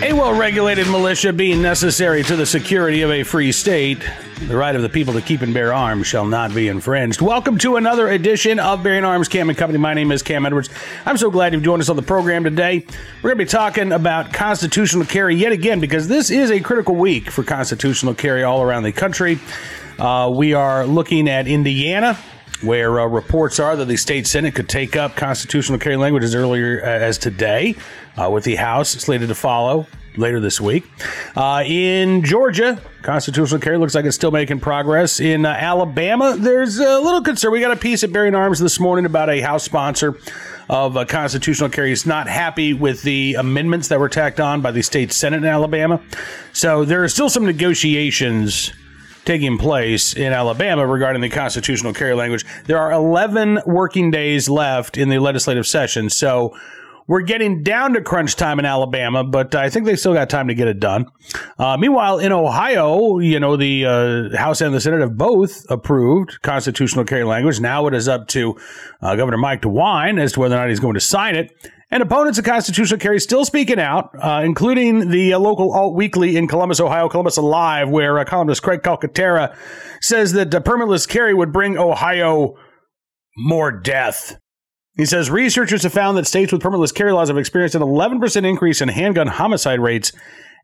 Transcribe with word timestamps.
A 0.00 0.12
well 0.12 0.32
regulated 0.32 0.86
militia 0.86 1.32
being 1.32 1.60
necessary 1.60 2.22
to 2.22 2.36
the 2.36 2.46
security 2.46 3.02
of 3.02 3.10
a 3.10 3.24
free 3.24 3.50
state, 3.50 3.98
the 4.46 4.56
right 4.56 4.76
of 4.76 4.82
the 4.82 4.88
people 4.88 5.12
to 5.14 5.20
keep 5.20 5.42
and 5.42 5.52
bear 5.52 5.74
arms 5.74 6.06
shall 6.06 6.24
not 6.24 6.54
be 6.54 6.68
infringed. 6.68 7.20
Welcome 7.20 7.58
to 7.58 7.74
another 7.74 8.08
edition 8.08 8.60
of 8.60 8.84
Bearing 8.84 9.04
Arms 9.04 9.26
Cam 9.26 9.48
and 9.48 9.58
Company. 9.58 9.80
My 9.80 9.94
name 9.94 10.12
is 10.12 10.22
Cam 10.22 10.46
Edwards. 10.46 10.70
I'm 11.04 11.16
so 11.16 11.32
glad 11.32 11.52
you've 11.52 11.64
joined 11.64 11.82
us 11.82 11.88
on 11.88 11.96
the 11.96 12.02
program 12.02 12.44
today. 12.44 12.86
We're 13.22 13.30
going 13.30 13.38
to 13.38 13.44
be 13.44 13.50
talking 13.50 13.90
about 13.90 14.32
constitutional 14.32 15.04
carry 15.04 15.34
yet 15.34 15.50
again 15.50 15.80
because 15.80 16.06
this 16.06 16.30
is 16.30 16.52
a 16.52 16.60
critical 16.60 16.94
week 16.94 17.28
for 17.28 17.42
constitutional 17.42 18.14
carry 18.14 18.44
all 18.44 18.62
around 18.62 18.84
the 18.84 18.92
country. 18.92 19.40
Uh, 19.98 20.32
we 20.32 20.54
are 20.54 20.86
looking 20.86 21.28
at 21.28 21.48
Indiana 21.48 22.16
where 22.62 23.00
uh, 23.00 23.06
reports 23.06 23.60
are 23.60 23.76
that 23.76 23.86
the 23.86 23.96
state 23.96 24.26
senate 24.26 24.54
could 24.54 24.68
take 24.68 24.96
up 24.96 25.16
constitutional 25.16 25.78
carry 25.78 25.96
language 25.96 26.24
as 26.24 26.34
earlier 26.34 26.80
uh, 26.82 26.86
as 26.86 27.18
today, 27.18 27.74
uh, 28.16 28.28
with 28.30 28.44
the 28.44 28.56
House 28.56 28.90
slated 28.90 29.28
to 29.28 29.34
follow 29.34 29.86
later 30.16 30.40
this 30.40 30.60
week. 30.60 30.84
Uh, 31.36 31.62
in 31.64 32.24
Georgia, 32.24 32.80
constitutional 33.02 33.60
carry 33.60 33.78
looks 33.78 33.94
like 33.94 34.04
it's 34.04 34.16
still 34.16 34.30
making 34.30 34.60
progress. 34.60 35.20
In 35.20 35.46
uh, 35.46 35.50
Alabama, 35.50 36.36
there's 36.36 36.78
a 36.78 36.98
little 36.98 37.22
concern. 37.22 37.52
We 37.52 37.60
got 37.60 37.70
a 37.70 37.76
piece 37.76 38.02
at 38.02 38.12
Bearing 38.12 38.34
Arms 38.34 38.58
this 38.58 38.80
morning 38.80 39.06
about 39.06 39.30
a 39.30 39.40
House 39.40 39.62
sponsor 39.62 40.18
of 40.68 40.96
uh, 40.96 41.04
constitutional 41.04 41.70
carry 41.70 41.92
is 41.92 42.04
not 42.04 42.28
happy 42.28 42.74
with 42.74 43.02
the 43.02 43.34
amendments 43.34 43.88
that 43.88 43.98
were 43.98 44.08
tacked 44.08 44.40
on 44.40 44.60
by 44.60 44.70
the 44.70 44.82
state 44.82 45.12
senate 45.12 45.38
in 45.38 45.46
Alabama. 45.46 46.02
So 46.52 46.84
there 46.84 47.02
are 47.04 47.08
still 47.08 47.30
some 47.30 47.46
negotiations 47.46 48.72
taking 49.28 49.58
place 49.58 50.14
in 50.14 50.32
Alabama 50.32 50.86
regarding 50.86 51.20
the 51.20 51.28
constitutional 51.28 51.92
carry 51.92 52.14
language. 52.14 52.46
There 52.64 52.78
are 52.78 52.90
11 52.90 53.60
working 53.66 54.10
days 54.10 54.48
left 54.48 54.96
in 54.96 55.10
the 55.10 55.18
legislative 55.18 55.66
session. 55.66 56.08
So 56.08 56.56
we're 57.06 57.20
getting 57.20 57.62
down 57.62 57.92
to 57.92 58.00
crunch 58.00 58.36
time 58.36 58.58
in 58.58 58.64
Alabama, 58.64 59.24
but 59.24 59.54
I 59.54 59.68
think 59.68 59.84
they 59.84 59.96
still 59.96 60.14
got 60.14 60.30
time 60.30 60.48
to 60.48 60.54
get 60.54 60.66
it 60.66 60.80
done. 60.80 61.10
Uh, 61.58 61.76
meanwhile, 61.76 62.18
in 62.18 62.32
Ohio, 62.32 63.18
you 63.18 63.38
know, 63.38 63.58
the 63.58 63.84
uh, 63.84 64.36
House 64.38 64.62
and 64.62 64.74
the 64.74 64.80
Senate 64.80 65.02
have 65.02 65.18
both 65.18 65.70
approved 65.70 66.40
constitutional 66.40 67.04
carry 67.04 67.24
language. 67.24 67.60
Now 67.60 67.86
it 67.86 67.92
is 67.92 68.08
up 68.08 68.28
to 68.28 68.58
uh, 69.02 69.14
Governor 69.14 69.36
Mike 69.36 69.60
DeWine 69.60 70.18
as 70.18 70.32
to 70.32 70.40
whether 70.40 70.56
or 70.56 70.60
not 70.60 70.70
he's 70.70 70.80
going 70.80 70.94
to 70.94 71.00
sign 71.00 71.36
it. 71.36 71.54
And 71.90 72.02
opponents 72.02 72.38
of 72.38 72.44
constitutional 72.44 73.00
carry 73.00 73.18
still 73.18 73.46
speaking 73.46 73.80
out, 73.80 74.10
uh, 74.22 74.42
including 74.44 75.08
the 75.08 75.32
uh, 75.32 75.38
local 75.38 75.72
alt 75.72 75.94
weekly 75.94 76.36
in 76.36 76.46
Columbus, 76.46 76.80
Ohio, 76.80 77.08
Columbus 77.08 77.38
Alive, 77.38 77.88
where 77.88 78.18
uh, 78.18 78.24
columnist 78.26 78.62
Craig 78.62 78.82
Calcaterra 78.82 79.56
says 80.00 80.32
that 80.34 80.54
uh, 80.54 80.60
permitless 80.60 81.08
carry 81.08 81.32
would 81.32 81.50
bring 81.50 81.78
Ohio 81.78 82.56
more 83.38 83.72
death. 83.72 84.38
He 84.96 85.06
says 85.06 85.30
researchers 85.30 85.84
have 85.84 85.92
found 85.92 86.18
that 86.18 86.26
states 86.26 86.52
with 86.52 86.60
permitless 86.60 86.94
carry 86.94 87.12
laws 87.12 87.28
have 87.28 87.38
experienced 87.38 87.74
an 87.74 87.82
11% 87.82 88.44
increase 88.44 88.82
in 88.82 88.88
handgun 88.88 89.28
homicide 89.28 89.80
rates 89.80 90.12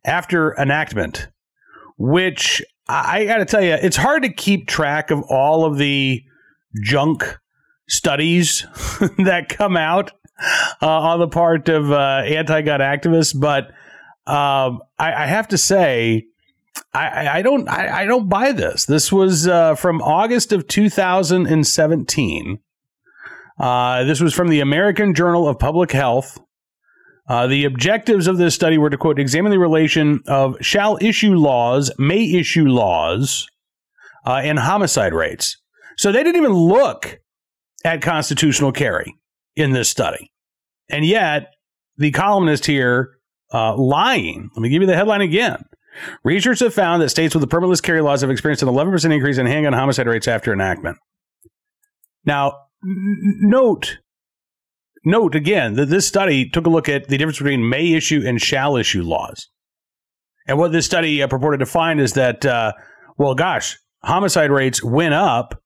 after 0.04 0.54
enactment, 0.58 1.28
which 1.96 2.62
I, 2.86 3.24
got 3.24 3.38
to 3.38 3.44
tell 3.46 3.62
you, 3.62 3.72
it's 3.72 3.96
hard 3.96 4.24
to 4.24 4.32
keep 4.32 4.66
track 4.66 5.10
of 5.10 5.22
all 5.30 5.64
of 5.64 5.78
the 5.78 6.22
junk 6.82 7.38
studies 7.88 8.66
that 9.18 9.48
come 9.48 9.76
out 9.76 10.12
uh, 10.82 10.86
on 10.86 11.18
the 11.20 11.28
part 11.28 11.68
of 11.68 11.90
uh, 11.90 12.22
anti-gun 12.26 12.80
activists, 12.80 13.38
but 13.38 13.68
um, 14.26 14.80
I, 14.98 15.12
I, 15.12 15.26
have 15.26 15.48
to 15.48 15.58
say, 15.58 16.26
I, 16.92 17.38
I 17.38 17.42
don't, 17.42 17.68
I, 17.68 18.02
I, 18.02 18.04
don't 18.06 18.28
buy 18.28 18.52
this. 18.52 18.86
This 18.86 19.12
was 19.12 19.46
uh, 19.46 19.74
from 19.74 20.00
August 20.00 20.52
of 20.52 20.66
2017. 20.66 22.58
Uh, 23.58 24.04
this 24.04 24.20
was 24.20 24.34
from 24.34 24.48
the 24.48 24.60
American 24.60 25.14
Journal 25.14 25.46
of 25.46 25.58
Public 25.58 25.92
Health. 25.92 26.40
Uh, 27.28 27.46
the 27.46 27.64
objectives 27.64 28.26
of 28.26 28.38
this 28.38 28.54
study 28.54 28.76
were 28.78 28.90
to 28.90 28.98
quote 28.98 29.18
examine 29.18 29.52
the 29.52 29.58
relation 29.58 30.22
of 30.26 30.56
shall 30.60 30.98
issue 31.00 31.34
laws, 31.34 31.90
may 31.98 32.24
issue 32.32 32.64
laws, 32.64 33.46
uh, 34.26 34.40
and 34.42 34.58
homicide 34.58 35.14
rates. 35.14 35.58
So 35.96 36.12
they 36.12 36.22
didn't 36.22 36.36
even 36.36 36.52
look 36.52 37.20
at 37.84 38.02
constitutional 38.02 38.72
carry 38.72 39.14
in 39.56 39.72
this 39.72 39.88
study. 39.88 40.30
And 40.88 41.04
yet, 41.04 41.54
the 41.96 42.10
columnist 42.10 42.66
here 42.66 43.18
uh, 43.52 43.76
lying. 43.76 44.50
Let 44.54 44.62
me 44.62 44.68
give 44.68 44.82
you 44.82 44.86
the 44.86 44.96
headline 44.96 45.20
again. 45.20 45.64
Research 46.24 46.60
have 46.60 46.74
found 46.74 47.00
that 47.02 47.10
states 47.10 47.34
with 47.34 47.48
the 47.48 47.56
permitless 47.56 47.82
carry 47.82 48.00
laws 48.00 48.22
have 48.22 48.30
experienced 48.30 48.62
an 48.62 48.68
11% 48.68 49.12
increase 49.12 49.38
in 49.38 49.46
handgun 49.46 49.72
homicide 49.72 50.08
rates 50.08 50.26
after 50.26 50.52
enactment. 50.52 50.98
Now, 52.24 52.48
n- 52.84 53.38
note, 53.42 53.98
note 55.04 55.36
again 55.36 55.74
that 55.74 55.86
this 55.86 56.06
study 56.06 56.48
took 56.48 56.66
a 56.66 56.70
look 56.70 56.88
at 56.88 57.08
the 57.08 57.16
difference 57.16 57.38
between 57.38 57.68
may 57.68 57.92
issue 57.92 58.22
and 58.26 58.40
shall 58.40 58.76
issue 58.76 59.02
laws. 59.02 59.48
And 60.48 60.58
what 60.58 60.72
this 60.72 60.84
study 60.84 61.22
uh, 61.22 61.28
purported 61.28 61.60
to 61.60 61.66
find 61.66 62.00
is 62.00 62.14
that, 62.14 62.44
uh, 62.44 62.72
well, 63.16 63.34
gosh, 63.34 63.78
homicide 64.02 64.50
rates 64.50 64.82
went 64.82 65.14
up 65.14 65.62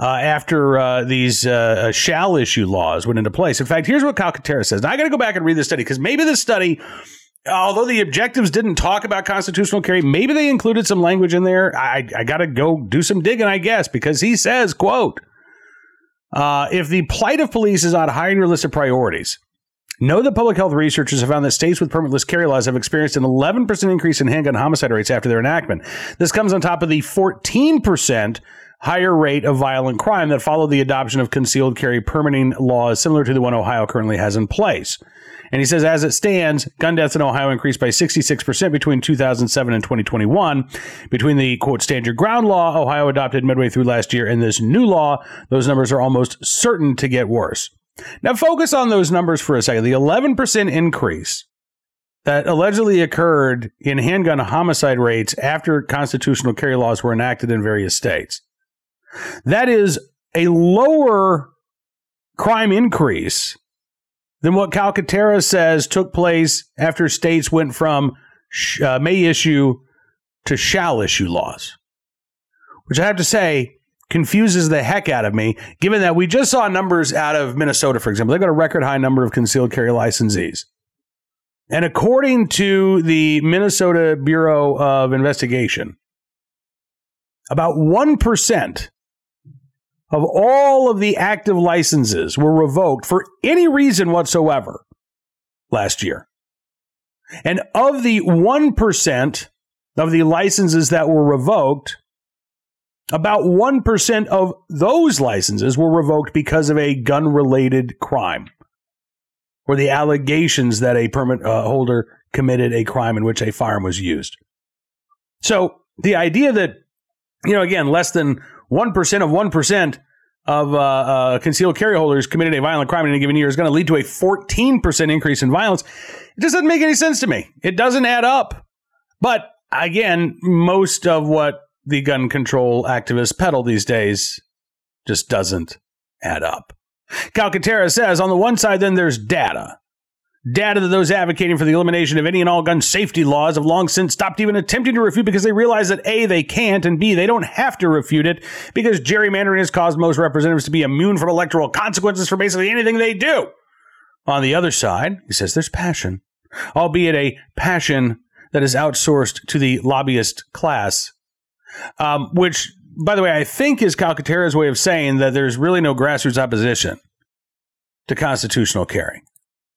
uh, 0.00 0.06
after 0.06 0.78
uh, 0.78 1.04
these 1.04 1.46
uh, 1.46 1.50
uh, 1.50 1.92
shall 1.92 2.36
issue 2.36 2.66
laws 2.66 3.06
went 3.06 3.18
into 3.18 3.30
place. 3.30 3.60
In 3.60 3.66
fact, 3.66 3.86
here's 3.86 4.04
what 4.04 4.16
Calcaterra 4.16 4.64
says. 4.64 4.82
Now, 4.82 4.90
I 4.90 4.96
got 4.96 5.04
to 5.04 5.10
go 5.10 5.18
back 5.18 5.36
and 5.36 5.44
read 5.44 5.56
this 5.56 5.66
study 5.66 5.82
because 5.82 5.98
maybe 5.98 6.24
this 6.24 6.40
study, 6.40 6.80
although 7.50 7.84
the 7.84 8.00
objectives 8.00 8.50
didn't 8.50 8.76
talk 8.76 9.04
about 9.04 9.24
constitutional 9.24 9.82
carry, 9.82 10.02
maybe 10.02 10.32
they 10.34 10.48
included 10.48 10.86
some 10.86 11.00
language 11.00 11.34
in 11.34 11.42
there. 11.42 11.76
I, 11.76 12.08
I 12.16 12.24
got 12.24 12.38
to 12.38 12.46
go 12.46 12.80
do 12.80 13.02
some 13.02 13.22
digging, 13.22 13.46
I 13.46 13.58
guess, 13.58 13.88
because 13.88 14.20
he 14.20 14.36
says, 14.36 14.72
quote, 14.72 15.20
uh, 16.32 16.68
if 16.70 16.88
the 16.88 17.02
plight 17.02 17.40
of 17.40 17.50
police 17.50 17.84
is 17.84 17.94
on 17.94 18.08
high 18.08 18.30
on 18.30 18.36
your 18.36 18.46
list 18.46 18.64
of 18.64 18.70
priorities, 18.70 19.38
Know 20.00 20.22
that 20.22 20.36
public 20.36 20.56
health 20.56 20.72
researchers 20.74 21.20
have 21.20 21.28
found 21.28 21.44
that 21.44 21.50
states 21.50 21.80
with 21.80 21.90
permitless 21.90 22.24
carry 22.24 22.46
laws 22.46 22.66
have 22.66 22.76
experienced 22.76 23.16
an 23.16 23.24
11% 23.24 23.90
increase 23.90 24.20
in 24.20 24.28
handgun 24.28 24.54
homicide 24.54 24.92
rates 24.92 25.10
after 25.10 25.28
their 25.28 25.40
enactment. 25.40 25.82
This 26.18 26.30
comes 26.30 26.52
on 26.52 26.60
top 26.60 26.84
of 26.84 26.88
the 26.88 27.00
14% 27.00 28.40
higher 28.80 29.14
rate 29.14 29.44
of 29.44 29.56
violent 29.56 29.98
crime 29.98 30.28
that 30.28 30.42
followed 30.42 30.68
the 30.68 30.80
adoption 30.80 31.20
of 31.20 31.30
concealed 31.30 31.76
carry 31.76 32.00
permitting 32.00 32.54
laws 32.60 33.00
similar 33.00 33.24
to 33.24 33.34
the 33.34 33.40
one 33.40 33.54
Ohio 33.54 33.86
currently 33.86 34.16
has 34.16 34.36
in 34.36 34.46
place. 34.46 34.98
And 35.50 35.60
he 35.60 35.66
says, 35.66 35.82
as 35.82 36.04
it 36.04 36.12
stands, 36.12 36.66
gun 36.78 36.94
deaths 36.94 37.16
in 37.16 37.22
Ohio 37.22 37.50
increased 37.50 37.80
by 37.80 37.88
66% 37.88 38.70
between 38.70 39.00
2007 39.00 39.72
and 39.72 39.82
2021. 39.82 40.68
Between 41.10 41.36
the 41.38 41.56
quote 41.56 41.82
stand 41.82 42.06
your 42.06 42.14
ground 42.14 42.46
law 42.46 42.78
Ohio 42.78 43.08
adopted 43.08 43.44
midway 43.44 43.68
through 43.68 43.84
last 43.84 44.12
year 44.12 44.26
and 44.26 44.42
this 44.42 44.60
new 44.60 44.84
law, 44.84 45.24
those 45.48 45.66
numbers 45.66 45.90
are 45.90 46.00
almost 46.00 46.36
certain 46.44 46.94
to 46.96 47.08
get 47.08 47.28
worse. 47.28 47.70
Now, 48.22 48.34
focus 48.34 48.72
on 48.72 48.90
those 48.90 49.10
numbers 49.10 49.40
for 49.40 49.56
a 49.56 49.62
second. 49.62 49.84
The 49.84 49.92
11% 49.92 50.70
increase 50.70 51.46
that 52.24 52.46
allegedly 52.46 53.00
occurred 53.00 53.72
in 53.80 53.98
handgun 53.98 54.38
homicide 54.38 54.98
rates 54.98 55.36
after 55.38 55.82
constitutional 55.82 56.52
carry 56.52 56.76
laws 56.76 57.02
were 57.02 57.12
enacted 57.12 57.50
in 57.50 57.62
various 57.62 57.96
states. 57.96 58.42
That 59.44 59.68
is 59.68 59.98
a 60.34 60.48
lower 60.48 61.50
crime 62.36 62.72
increase 62.72 63.56
than 64.40 64.54
what 64.54 64.70
Calcaterra 64.70 65.42
says 65.42 65.86
took 65.86 66.12
place 66.12 66.70
after 66.78 67.08
states 67.08 67.50
went 67.50 67.74
from 67.74 68.12
uh, 68.82 68.98
may 68.98 69.24
issue 69.24 69.80
to 70.46 70.56
shall 70.56 71.00
issue 71.00 71.28
laws, 71.28 71.76
which 72.86 72.98
I 72.98 73.06
have 73.06 73.16
to 73.16 73.24
say 73.24 73.78
confuses 74.08 74.68
the 74.70 74.82
heck 74.82 75.08
out 75.08 75.24
of 75.24 75.34
me, 75.34 75.56
given 75.80 76.00
that 76.00 76.16
we 76.16 76.26
just 76.26 76.50
saw 76.50 76.68
numbers 76.68 77.12
out 77.12 77.36
of 77.36 77.56
Minnesota, 77.56 78.00
for 78.00 78.10
example. 78.10 78.32
They've 78.32 78.40
got 78.40 78.48
a 78.48 78.52
record 78.52 78.82
high 78.82 78.98
number 78.98 79.22
of 79.22 79.32
concealed 79.32 79.70
carry 79.70 79.90
licensees. 79.90 80.64
And 81.70 81.84
according 81.84 82.48
to 82.48 83.02
the 83.02 83.42
Minnesota 83.42 84.16
Bureau 84.16 84.78
of 84.78 85.12
Investigation, 85.12 85.98
about 87.50 87.76
1% 87.76 88.88
of 90.10 90.24
all 90.24 90.90
of 90.90 91.00
the 91.00 91.16
active 91.16 91.56
licenses 91.56 92.38
were 92.38 92.52
revoked 92.52 93.04
for 93.04 93.24
any 93.42 93.68
reason 93.68 94.10
whatsoever 94.10 94.84
last 95.70 96.02
year. 96.02 96.28
And 97.44 97.60
of 97.74 98.02
the 98.02 98.20
1% 98.20 99.48
of 99.98 100.10
the 100.10 100.22
licenses 100.22 100.90
that 100.90 101.08
were 101.08 101.24
revoked, 101.24 101.98
about 103.12 103.42
1% 103.42 104.26
of 104.28 104.54
those 104.70 105.20
licenses 105.20 105.76
were 105.76 105.90
revoked 105.90 106.32
because 106.32 106.70
of 106.70 106.78
a 106.78 106.94
gun 106.94 107.28
related 107.28 107.98
crime 107.98 108.48
or 109.66 109.76
the 109.76 109.90
allegations 109.90 110.80
that 110.80 110.96
a 110.96 111.08
permit 111.08 111.44
uh, 111.44 111.62
holder 111.64 112.18
committed 112.32 112.72
a 112.72 112.84
crime 112.84 113.16
in 113.16 113.24
which 113.24 113.42
a 113.42 113.52
firearm 113.52 113.82
was 113.82 114.00
used. 114.00 114.36
So 115.42 115.82
the 116.02 116.16
idea 116.16 116.52
that, 116.52 116.76
you 117.44 117.52
know, 117.52 117.62
again, 117.62 117.88
less 117.88 118.10
than 118.10 118.40
1% 118.70 119.22
of 119.22 119.30
1% 119.30 119.98
of 120.46 120.74
uh, 120.74 120.78
uh, 120.78 121.38
concealed 121.40 121.76
carry 121.76 121.96
holders 121.96 122.26
committed 122.26 122.54
a 122.54 122.60
violent 122.60 122.88
crime 122.88 123.04
in 123.06 123.12
a 123.12 123.18
given 123.18 123.36
year 123.36 123.48
is 123.48 123.56
going 123.56 123.66
to 123.66 123.72
lead 123.72 123.86
to 123.86 123.96
a 123.96 124.02
14% 124.02 125.12
increase 125.12 125.42
in 125.42 125.50
violence. 125.50 125.82
It 125.82 126.40
just 126.40 126.54
doesn't 126.54 126.66
make 126.66 126.80
any 126.80 126.94
sense 126.94 127.20
to 127.20 127.26
me. 127.26 127.48
It 127.62 127.76
doesn't 127.76 128.06
add 128.06 128.24
up. 128.24 128.66
But 129.20 129.50
again, 129.70 130.38
most 130.40 131.06
of 131.06 131.28
what 131.28 131.60
the 131.84 132.00
gun 132.00 132.28
control 132.28 132.84
activists 132.84 133.36
peddle 133.36 133.62
these 133.62 133.84
days 133.84 134.40
just 135.06 135.28
doesn't 135.28 135.78
add 136.22 136.42
up. 136.42 136.72
Calcaterra 137.10 137.90
says 137.90 138.20
on 138.20 138.28
the 138.28 138.36
one 138.36 138.56
side, 138.56 138.80
then 138.80 138.94
there's 138.94 139.18
data. 139.18 139.77
Data 140.52 140.78
that 140.80 140.88
those 140.88 141.10
advocating 141.10 141.58
for 141.58 141.64
the 141.64 141.72
elimination 141.72 142.16
of 142.16 142.24
any 142.24 142.40
and 142.40 142.48
all 142.48 142.62
gun 142.62 142.80
safety 142.80 143.24
laws 143.24 143.56
have 143.56 143.66
long 143.66 143.88
since 143.88 144.12
stopped 144.12 144.40
even 144.40 144.54
attempting 144.54 144.94
to 144.94 145.00
refute 145.00 145.26
because 145.26 145.42
they 145.42 145.52
realize 145.52 145.88
that 145.88 146.06
A, 146.06 146.26
they 146.26 146.44
can't, 146.44 146.86
and 146.86 147.00
B, 147.00 147.14
they 147.14 147.26
don't 147.26 147.44
have 147.44 147.76
to 147.78 147.88
refute 147.88 148.24
it 148.24 148.44
because 148.72 149.00
gerrymandering 149.00 149.58
has 149.58 149.70
caused 149.70 149.98
most 149.98 150.16
representatives 150.16 150.64
to 150.66 150.70
be 150.70 150.82
immune 150.82 151.18
from 151.18 151.28
electoral 151.28 151.68
consequences 151.68 152.28
for 152.28 152.36
basically 152.36 152.70
anything 152.70 152.98
they 152.98 153.14
do. 153.14 153.48
On 154.26 154.42
the 154.42 154.54
other 154.54 154.70
side, 154.70 155.16
he 155.26 155.32
says 155.32 155.54
there's 155.54 155.68
passion, 155.68 156.20
albeit 156.76 157.16
a 157.16 157.36
passion 157.56 158.20
that 158.52 158.62
is 158.62 158.74
outsourced 158.74 159.44
to 159.46 159.58
the 159.58 159.80
lobbyist 159.80 160.44
class, 160.52 161.12
um, 161.98 162.30
which, 162.32 162.72
by 163.04 163.14
the 163.16 163.22
way, 163.22 163.32
I 163.32 163.44
think 163.44 163.82
is 163.82 163.96
Calcaterra's 163.96 164.54
way 164.54 164.68
of 164.68 164.78
saying 164.78 165.16
that 165.16 165.34
there's 165.34 165.56
really 165.56 165.80
no 165.80 165.94
grassroots 165.94 166.40
opposition 166.40 167.00
to 168.06 168.14
constitutional 168.14 168.86
carry, 168.86 169.22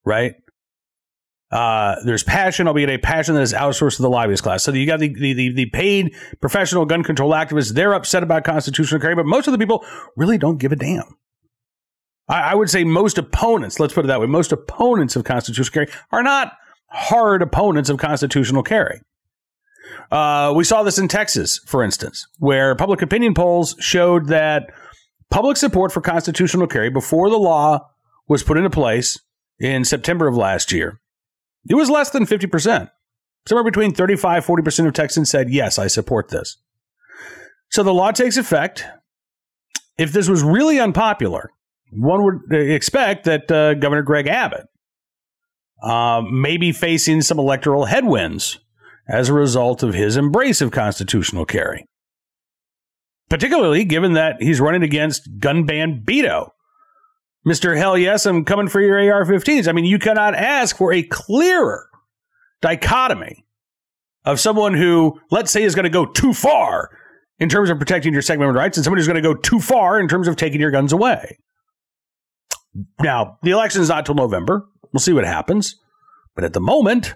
right? 0.05 0.35
Uh, 1.51 1.97
there's 2.05 2.23
passion, 2.23 2.67
albeit 2.67 2.89
a 2.89 2.97
passion 2.97 3.35
that 3.35 3.41
is 3.41 3.53
outsourced 3.53 3.97
to 3.97 4.01
the 4.01 4.09
lobbyist 4.09 4.41
class. 4.41 4.63
So 4.63 4.71
you 4.71 4.85
got 4.85 4.99
the, 4.99 5.09
the, 5.09 5.33
the, 5.33 5.53
the, 5.53 5.65
paid 5.67 6.15
professional 6.39 6.85
gun 6.85 7.03
control 7.03 7.31
activists. 7.31 7.73
They're 7.73 7.93
upset 7.93 8.23
about 8.23 8.45
constitutional 8.45 9.01
carry, 9.01 9.15
but 9.15 9.25
most 9.25 9.47
of 9.47 9.51
the 9.51 9.57
people 9.57 9.85
really 10.15 10.37
don't 10.37 10.59
give 10.59 10.71
a 10.71 10.77
damn. 10.77 11.17
I, 12.29 12.51
I 12.51 12.55
would 12.55 12.69
say 12.69 12.85
most 12.85 13.17
opponents, 13.17 13.81
let's 13.81 13.93
put 13.93 14.05
it 14.05 14.07
that 14.07 14.21
way, 14.21 14.27
most 14.27 14.53
opponents 14.53 15.17
of 15.17 15.25
constitutional 15.25 15.73
carry 15.73 15.87
are 16.11 16.23
not 16.23 16.53
hard 16.87 17.41
opponents 17.41 17.89
of 17.89 17.97
constitutional 17.97 18.63
carry. 18.63 19.01
Uh, 20.09 20.53
we 20.55 20.63
saw 20.63 20.83
this 20.83 20.97
in 20.97 21.09
Texas, 21.09 21.59
for 21.65 21.83
instance, 21.83 22.27
where 22.39 22.75
public 22.75 23.01
opinion 23.01 23.33
polls 23.33 23.75
showed 23.79 24.27
that 24.27 24.71
public 25.29 25.57
support 25.57 25.91
for 25.91 25.99
constitutional 25.99 26.67
carry 26.67 26.89
before 26.89 27.29
the 27.29 27.37
law 27.37 27.89
was 28.29 28.41
put 28.41 28.55
into 28.55 28.69
place 28.69 29.19
in 29.59 29.83
September 29.83 30.27
of 30.27 30.37
last 30.37 30.71
year 30.71 31.00
it 31.69 31.75
was 31.75 31.89
less 31.89 32.09
than 32.09 32.25
50%. 32.25 32.89
Somewhere 33.47 33.63
between 33.63 33.93
35 33.93 34.45
40% 34.45 34.87
of 34.87 34.93
Texans 34.93 35.29
said, 35.29 35.49
Yes, 35.49 35.79
I 35.79 35.87
support 35.87 36.29
this. 36.29 36.57
So 37.69 37.83
the 37.83 37.93
law 37.93 38.11
takes 38.11 38.37
effect. 38.37 38.85
If 39.97 40.11
this 40.11 40.27
was 40.27 40.43
really 40.43 40.79
unpopular, 40.79 41.51
one 41.91 42.23
would 42.23 42.53
expect 42.53 43.25
that 43.25 43.51
uh, 43.51 43.75
Governor 43.75 44.03
Greg 44.03 44.27
Abbott 44.27 44.67
uh, 45.83 46.21
may 46.21 46.57
be 46.57 46.71
facing 46.71 47.21
some 47.21 47.39
electoral 47.39 47.85
headwinds 47.85 48.59
as 49.07 49.29
a 49.29 49.33
result 49.33 49.83
of 49.83 49.93
his 49.93 50.17
embrace 50.17 50.61
of 50.61 50.71
constitutional 50.71 51.45
carry. 51.45 51.85
Particularly 53.29 53.85
given 53.85 54.13
that 54.13 54.41
he's 54.41 54.61
running 54.61 54.83
against 54.83 55.39
gun 55.39 55.65
ban 55.65 56.03
Beto, 56.05 56.51
Mr. 57.45 57.75
Hell 57.75 57.97
yes, 57.97 58.25
I'm 58.25 58.45
coming 58.45 58.67
for 58.67 58.81
your 58.81 58.97
AR 58.97 59.25
15s. 59.25 59.67
I 59.67 59.71
mean, 59.71 59.85
you 59.85 59.97
cannot 59.97 60.35
ask 60.35 60.77
for 60.77 60.93
a 60.93 61.01
clearer 61.03 61.89
dichotomy 62.61 63.45
of 64.25 64.39
someone 64.39 64.75
who, 64.75 65.19
let's 65.31 65.51
say, 65.51 65.63
is 65.63 65.73
going 65.73 65.83
to 65.83 65.89
go 65.89 66.05
too 66.05 66.33
far 66.33 66.89
in 67.39 67.49
terms 67.49 67.71
of 67.71 67.79
protecting 67.79 68.13
your 68.13 68.21
Second 68.21 68.43
Amendment 68.43 68.63
rights 68.63 68.77
and 68.77 68.83
somebody 68.83 68.99
who's 68.99 69.07
going 69.07 69.21
to 69.21 69.27
go 69.27 69.33
too 69.33 69.59
far 69.59 69.99
in 69.99 70.07
terms 70.07 70.27
of 70.27 70.35
taking 70.35 70.61
your 70.61 70.69
guns 70.69 70.93
away. 70.93 71.39
Now, 73.01 73.39
the 73.41 73.51
election 73.51 73.81
is 73.81 73.89
not 73.89 74.05
till 74.05 74.15
November. 74.15 74.67
We'll 74.93 74.99
see 74.99 75.13
what 75.13 75.25
happens. 75.25 75.75
But 76.35 76.43
at 76.43 76.53
the 76.53 76.61
moment, 76.61 77.15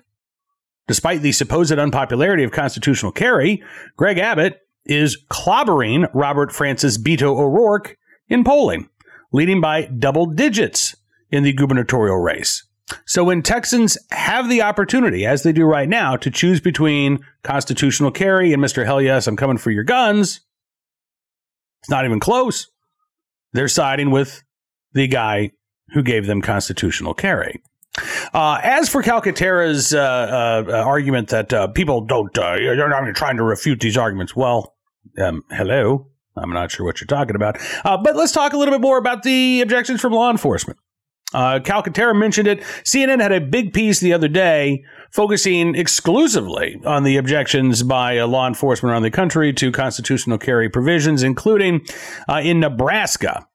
despite 0.88 1.21
the 1.21 1.31
supposed 1.31 1.78
unpopularity 1.78 2.44
of 2.44 2.51
constitutional 2.51 3.12
carry, 3.12 3.63
Greg 3.95 4.18
Abbott 4.18 4.57
is 4.86 5.18
clobbering 5.31 6.10
Robert 6.13 6.51
Francis 6.51 6.98
Beto 6.98 7.38
O'Rourke 7.38 7.98
in 8.28 8.44
polling 8.44 8.89
leading 9.35 9.59
by 9.59 9.83
double 9.83 10.25
digits 10.25 10.95
in 11.29 11.43
the 11.43 11.51
gubernatorial 11.51 12.17
race. 12.17 12.65
So 13.05 13.25
when 13.25 13.41
Texans 13.41 13.97
have 14.11 14.47
the 14.47 14.61
opportunity, 14.61 15.25
as 15.25 15.43
they 15.43 15.51
do 15.51 15.65
right 15.65 15.89
now, 15.89 16.15
to 16.15 16.31
choose 16.31 16.61
between 16.61 17.19
constitutional 17.43 18.11
carry 18.11 18.53
and 18.53 18.63
Mr. 18.63 18.85
Hell 18.85 19.01
yes, 19.01 19.27
I'm 19.27 19.35
coming 19.35 19.57
for 19.57 19.71
your 19.71 19.83
guns, 19.83 20.39
it's 21.81 21.89
not 21.89 22.05
even 22.05 22.21
close. 22.21 22.67
They're 23.51 23.67
siding 23.67 24.09
with 24.09 24.41
the 24.93 25.07
guy 25.07 25.51
who 25.89 26.01
gave 26.01 26.27
them 26.27 26.41
constitutional 26.41 27.13
carry. 27.13 27.61
Uh, 28.33 28.59
as 28.63 28.87
for 28.87 29.03
Calcaterra's 29.03 29.93
uh, 29.93 30.65
uh, 30.67 30.83
argument 30.85 31.29
that 31.29 31.51
uh, 31.51 31.67
people 31.67 32.01
don't, 32.01 32.37
uh, 32.37 32.53
you're 32.53 32.89
not 32.89 33.01
even 33.01 33.13
trying 33.13 33.37
to 33.37 33.43
refute 33.43 33.81
these 33.81 33.97
arguments, 33.97 34.33
well, 34.33 34.75
um, 35.17 35.43
hello. 35.51 36.07
I'm 36.37 36.51
not 36.51 36.71
sure 36.71 36.85
what 36.85 36.99
you're 36.99 37.07
talking 37.07 37.35
about. 37.35 37.57
Uh, 37.83 37.97
but 37.97 38.15
let's 38.15 38.31
talk 38.31 38.53
a 38.53 38.57
little 38.57 38.73
bit 38.73 38.81
more 38.81 38.97
about 38.97 39.23
the 39.23 39.61
objections 39.61 40.01
from 40.01 40.13
law 40.13 40.29
enforcement. 40.29 40.79
Uh, 41.33 41.59
Calcaterra 41.59 42.17
mentioned 42.17 42.47
it. 42.47 42.61
CNN 42.83 43.19
had 43.21 43.31
a 43.31 43.41
big 43.41 43.73
piece 43.73 43.99
the 43.99 44.13
other 44.13 44.27
day 44.27 44.83
focusing 45.11 45.75
exclusively 45.75 46.79
on 46.85 47.03
the 47.03 47.17
objections 47.17 47.83
by 47.83 48.17
uh, 48.17 48.27
law 48.27 48.47
enforcement 48.47 48.91
around 48.91 49.01
the 49.01 49.11
country 49.11 49.51
to 49.53 49.71
constitutional 49.71 50.37
carry 50.37 50.69
provisions, 50.69 51.23
including 51.23 51.85
uh, 52.29 52.41
in 52.43 52.59
Nebraska, 52.59 53.47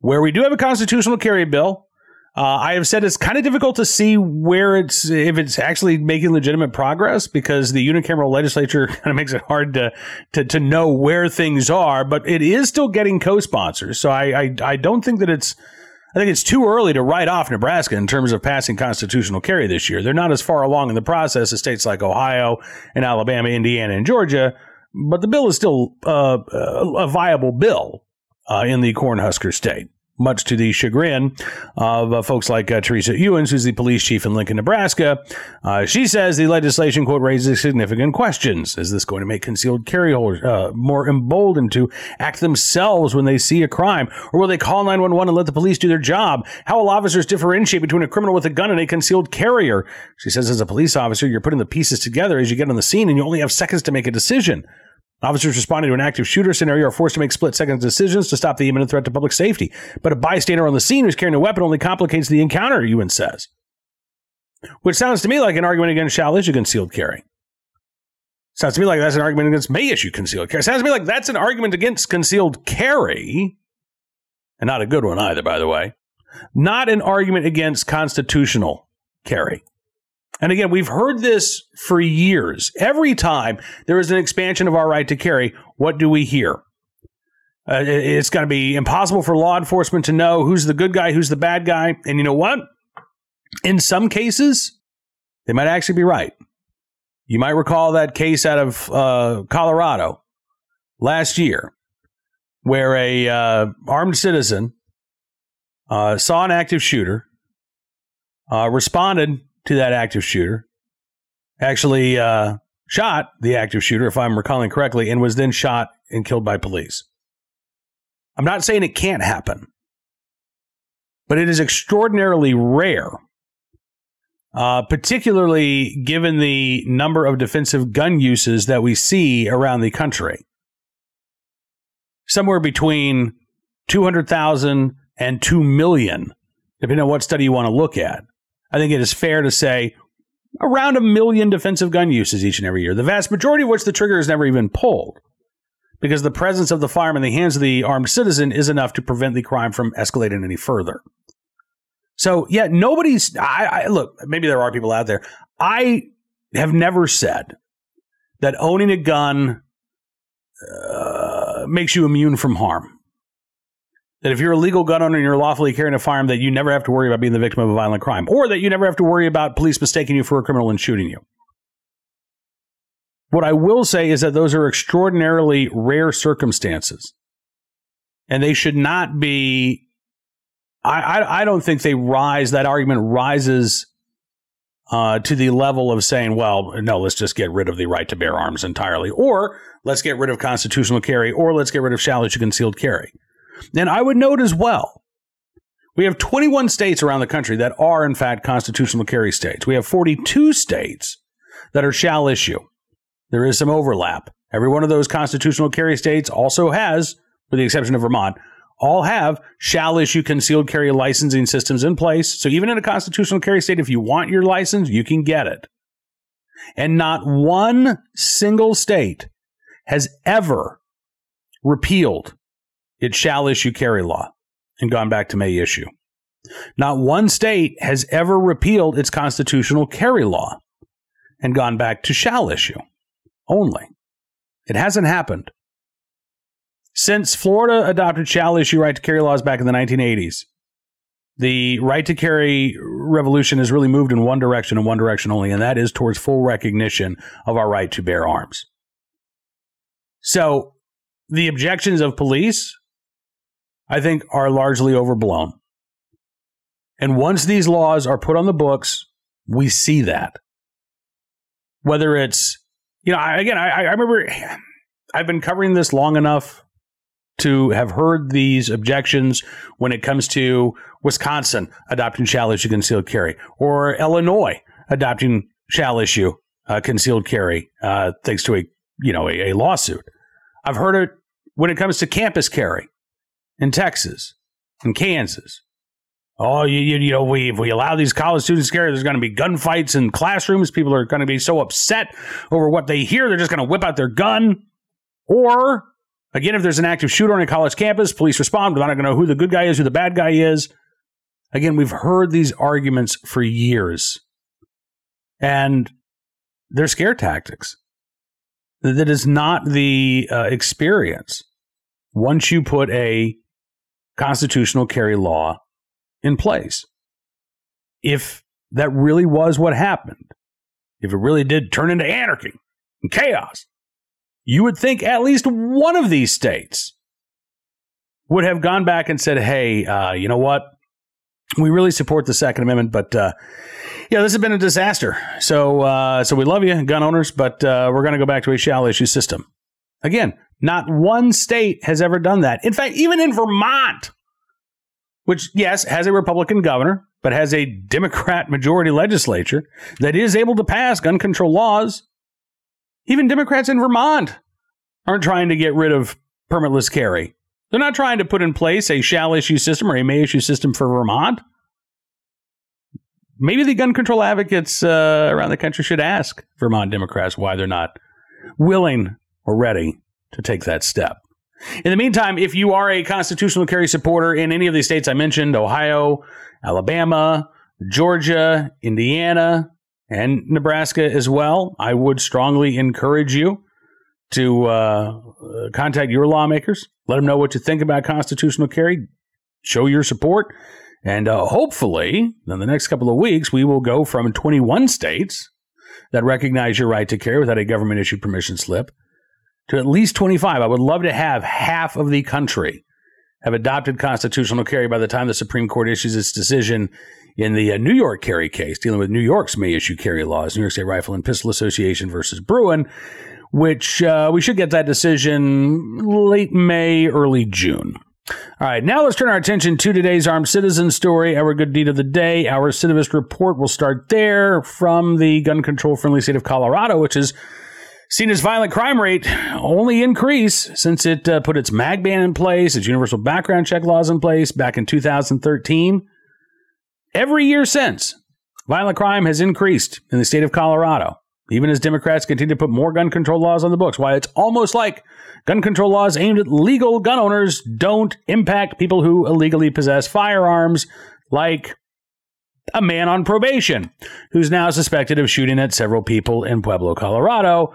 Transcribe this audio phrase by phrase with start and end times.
[0.00, 1.83] where we do have a constitutional carry bill.
[2.36, 5.98] Uh, I have said it's kind of difficult to see where it's if it's actually
[5.98, 9.92] making legitimate progress because the unicameral legislature kind of makes it hard to,
[10.32, 12.04] to to know where things are.
[12.04, 15.54] But it is still getting co-sponsors, so I, I I don't think that it's.
[16.16, 19.66] I think it's too early to write off Nebraska in terms of passing constitutional carry
[19.66, 20.00] this year.
[20.00, 22.58] They're not as far along in the process as states like Ohio
[22.94, 24.54] and Alabama, Indiana, and Georgia,
[24.94, 28.04] but the bill is still uh, a viable bill
[28.48, 31.34] uh, in the Cornhusker state much to the chagrin
[31.76, 35.24] of uh, folks like uh, Teresa Ewins, who's the police chief in Lincoln, Nebraska.
[35.62, 38.78] Uh, she says the legislation, quote, raises significant questions.
[38.78, 43.24] Is this going to make concealed carry holders uh, more emboldened to act themselves when
[43.24, 44.08] they see a crime?
[44.32, 46.46] Or will they call 911 and let the police do their job?
[46.64, 49.84] How will officers differentiate between a criminal with a gun and a concealed carrier?
[50.16, 52.76] She says, as a police officer, you're putting the pieces together as you get on
[52.76, 54.64] the scene and you only have seconds to make a decision.
[55.24, 58.36] Officers responding to an active shooter scenario are forced to make split second decisions to
[58.36, 59.72] stop the imminent threat to public safety.
[60.02, 63.14] But a bystander on the scene who's carrying a weapon only complicates the encounter, Ewins
[63.14, 63.48] says.
[64.82, 67.24] Which sounds to me like an argument against shall issue concealed carry.
[68.54, 70.62] Sounds to me like that's an argument against may issue concealed carry.
[70.62, 73.56] Sounds to me like that's an argument against concealed carry,
[74.60, 75.94] and not a good one either, by the way.
[76.54, 78.88] Not an argument against constitutional
[79.24, 79.64] carry.
[80.40, 82.72] And again, we've heard this for years.
[82.78, 86.62] Every time there is an expansion of our right to carry, what do we hear?
[87.66, 91.12] Uh, it's going to be impossible for law enforcement to know who's the good guy,
[91.12, 91.96] who's the bad guy.
[92.04, 92.58] And you know what?
[93.62, 94.78] In some cases,
[95.46, 96.32] they might actually be right.
[97.26, 100.22] You might recall that case out of uh, Colorado
[101.00, 101.72] last year
[102.62, 104.74] where a uh, armed citizen
[105.88, 107.26] uh, saw an active shooter,
[108.50, 110.66] uh, responded to that active shooter,
[111.60, 116.24] actually uh, shot the active shooter, if I'm recalling correctly, and was then shot and
[116.24, 117.04] killed by police.
[118.36, 119.68] I'm not saying it can't happen,
[121.28, 123.10] but it is extraordinarily rare,
[124.54, 130.44] uh, particularly given the number of defensive gun uses that we see around the country.
[132.26, 133.34] Somewhere between
[133.88, 136.32] 200,000 and 2 million,
[136.80, 138.24] depending on what study you want to look at.
[138.74, 139.94] I think it is fair to say
[140.60, 143.84] around a million defensive gun uses each and every year, the vast majority of which
[143.84, 145.20] the trigger is never even pulled
[146.00, 148.92] because the presence of the firearm in the hands of the armed citizen is enough
[148.94, 151.02] to prevent the crime from escalating any further.
[152.16, 153.36] So, yeah, nobody's.
[153.36, 154.16] I, I look.
[154.26, 155.22] Maybe there are people out there.
[155.60, 156.08] I
[156.56, 157.56] have never said
[158.40, 159.62] that owning a gun
[160.82, 162.93] uh, makes you immune from harm.
[164.24, 166.50] That if you're a legal gun owner and you're lawfully carrying a firearm, that you
[166.50, 168.70] never have to worry about being the victim of a violent crime, or that you
[168.70, 171.18] never have to worry about police mistaking you for a criminal and shooting you.
[173.28, 177.12] What I will say is that those are extraordinarily rare circumstances.
[178.26, 179.88] And they should not be,
[180.82, 183.86] I, I, I don't think they rise, that argument rises
[184.90, 188.08] uh, to the level of saying, well, no, let's just get rid of the right
[188.08, 191.92] to bear arms entirely, or let's get rid of constitutional carry, or let's get rid
[191.92, 193.12] of shall issue concealed carry.
[193.76, 195.02] And I would note as well,
[195.96, 199.66] we have 21 states around the country that are, in fact, constitutional carry states.
[199.66, 201.18] We have 42 states
[201.72, 202.58] that are shall issue
[203.34, 204.30] there is some overlap.
[204.52, 207.16] Every one of those constitutional carry states also has,
[207.50, 208.36] with the exception of Vermont,
[208.78, 212.32] all have shall issue concealed carry licensing systems in place.
[212.32, 215.48] So even in a constitutional carry state, if you want your license, you can get
[215.48, 215.66] it.
[216.76, 219.28] And not one single state
[219.86, 220.80] has ever
[221.64, 222.34] repealed
[222.98, 224.30] its shall issue carry law
[224.80, 225.86] and gone back to may issue.
[226.76, 230.58] Not one state has ever repealed its constitutional carry law
[231.40, 232.78] and gone back to shall issue
[233.48, 233.88] only.
[234.66, 235.50] It hasn't happened.
[236.94, 240.44] Since Florida adopted shall issue right to carry laws back in the 1980s,
[241.36, 245.50] the right to carry revolution has really moved in one direction and one direction only,
[245.50, 248.64] and that is towards full recognition of our right to bear arms.
[250.20, 250.74] So
[251.28, 252.78] the objections of police,
[253.88, 255.52] I think, are largely overblown.
[256.98, 259.06] And once these laws are put on the books,
[259.46, 260.36] we see that.
[261.82, 262.58] Whether it's
[263.04, 264.26] you know, I, again, I, I remember
[265.14, 266.64] I've been covering this long enough
[267.38, 269.42] to have heard these objections
[269.78, 270.72] when it comes to
[271.02, 276.32] Wisconsin adopting shall issue concealed carry or Illinois adopting shall issue
[276.68, 278.64] uh, concealed carry uh, thanks to a
[279.00, 280.04] you know a, a, lawsuit.
[280.64, 281.10] I've heard it
[281.56, 282.88] when it comes to campus carry
[283.58, 284.34] in Texas
[284.84, 285.62] in Kansas
[286.38, 289.14] Oh, you, you, you know, we, if we allow these college students carry, there's going
[289.14, 290.70] to be gunfights in classrooms.
[290.70, 292.14] People are going to be so upset
[292.50, 294.64] over what they hear, they're just going to whip out their gun.
[295.26, 295.84] Or,
[296.32, 298.98] again, if there's an active shooter on a college campus, police respond, they're not going
[298.98, 300.68] to know who the good guy is, who the bad guy is.
[301.52, 304.20] Again, we've heard these arguments for years.
[305.40, 305.90] And
[306.68, 307.76] they're scare tactics.
[308.82, 311.44] That is not the uh, experience
[312.12, 313.36] once you put a
[314.16, 315.58] constitutional carry law
[316.22, 316.84] in place.
[318.02, 318.42] If
[318.72, 320.32] that really was what happened,
[321.00, 322.52] if it really did turn into anarchy
[323.02, 323.66] and chaos,
[324.44, 326.94] you would think at least one of these states
[328.28, 330.62] would have gone back and said, hey, uh, you know what?
[331.58, 333.32] We really support the Second Amendment, but uh,
[334.10, 335.16] yeah, this has been a disaster.
[335.40, 338.42] So, uh, so we love you, gun owners, but uh, we're going to go back
[338.44, 339.46] to a shall issue system.
[340.02, 342.64] Again, not one state has ever done that.
[342.64, 344.10] In fact, even in Vermont,
[345.24, 349.64] which, yes, has a Republican governor, but has a Democrat majority legislature
[350.00, 352.02] that is able to pass gun control laws.
[353.06, 354.38] Even Democrats in Vermont
[355.06, 356.16] aren't trying to get rid of
[356.50, 357.34] permitless carry.
[357.70, 360.40] They're not trying to put in place a shall issue system or a may issue
[360.40, 361.40] system for Vermont.
[363.38, 367.66] Maybe the gun control advocates uh, around the country should ask Vermont Democrats why they're
[367.66, 367.98] not
[368.58, 369.98] willing or ready
[370.34, 371.18] to take that step.
[371.84, 375.08] In the meantime, if you are a constitutional carry supporter in any of these states
[375.08, 376.22] I mentioned Ohio,
[376.62, 377.48] Alabama,
[377.90, 379.70] Georgia, Indiana,
[380.10, 383.64] and Nebraska as well I would strongly encourage you
[384.32, 385.20] to uh,
[385.72, 386.86] contact your lawmakers.
[387.06, 389.06] Let them know what you think about constitutional carry.
[389.62, 390.54] Show your support.
[391.04, 395.50] And uh, hopefully, in the next couple of weeks, we will go from 21 states
[396.12, 398.90] that recognize your right to carry without a government issued permission slip
[399.68, 400.60] to at least 25.
[400.62, 402.84] I would love to have half of the country
[403.44, 406.88] have adopted constitutional carry by the time the Supreme Court issues its decision
[407.36, 410.56] in the uh, New York carry case, dealing with New York's may issue carry laws,
[410.56, 412.88] New York State Rifle and Pistol Association versus Bruen,
[413.52, 417.96] which uh, we should get that decision late May, early June.
[418.30, 421.88] All right, now let's turn our attention to today's armed citizen story, our good deed
[421.88, 422.48] of the day.
[422.48, 427.16] Our recidivist report We'll start there from the gun control friendly state of Colorado, which
[427.16, 427.34] is
[428.14, 432.32] seen its violent crime rate only increase since it uh, put its mag ban in
[432.32, 436.06] place, its universal background check laws in place back in 2013.
[437.12, 438.14] Every year since,
[438.66, 442.70] Violent crime has increased in the state of Colorado, even as Democrats continue to put
[442.70, 443.98] more gun control laws on the books.
[443.98, 445.04] Why it's almost like
[445.44, 450.86] gun control laws aimed at legal gun owners don't impact people who illegally possess firearms,
[451.30, 451.76] like
[452.72, 453.90] a man on probation
[454.32, 457.74] who's now suspected of shooting at several people in Pueblo, Colorado.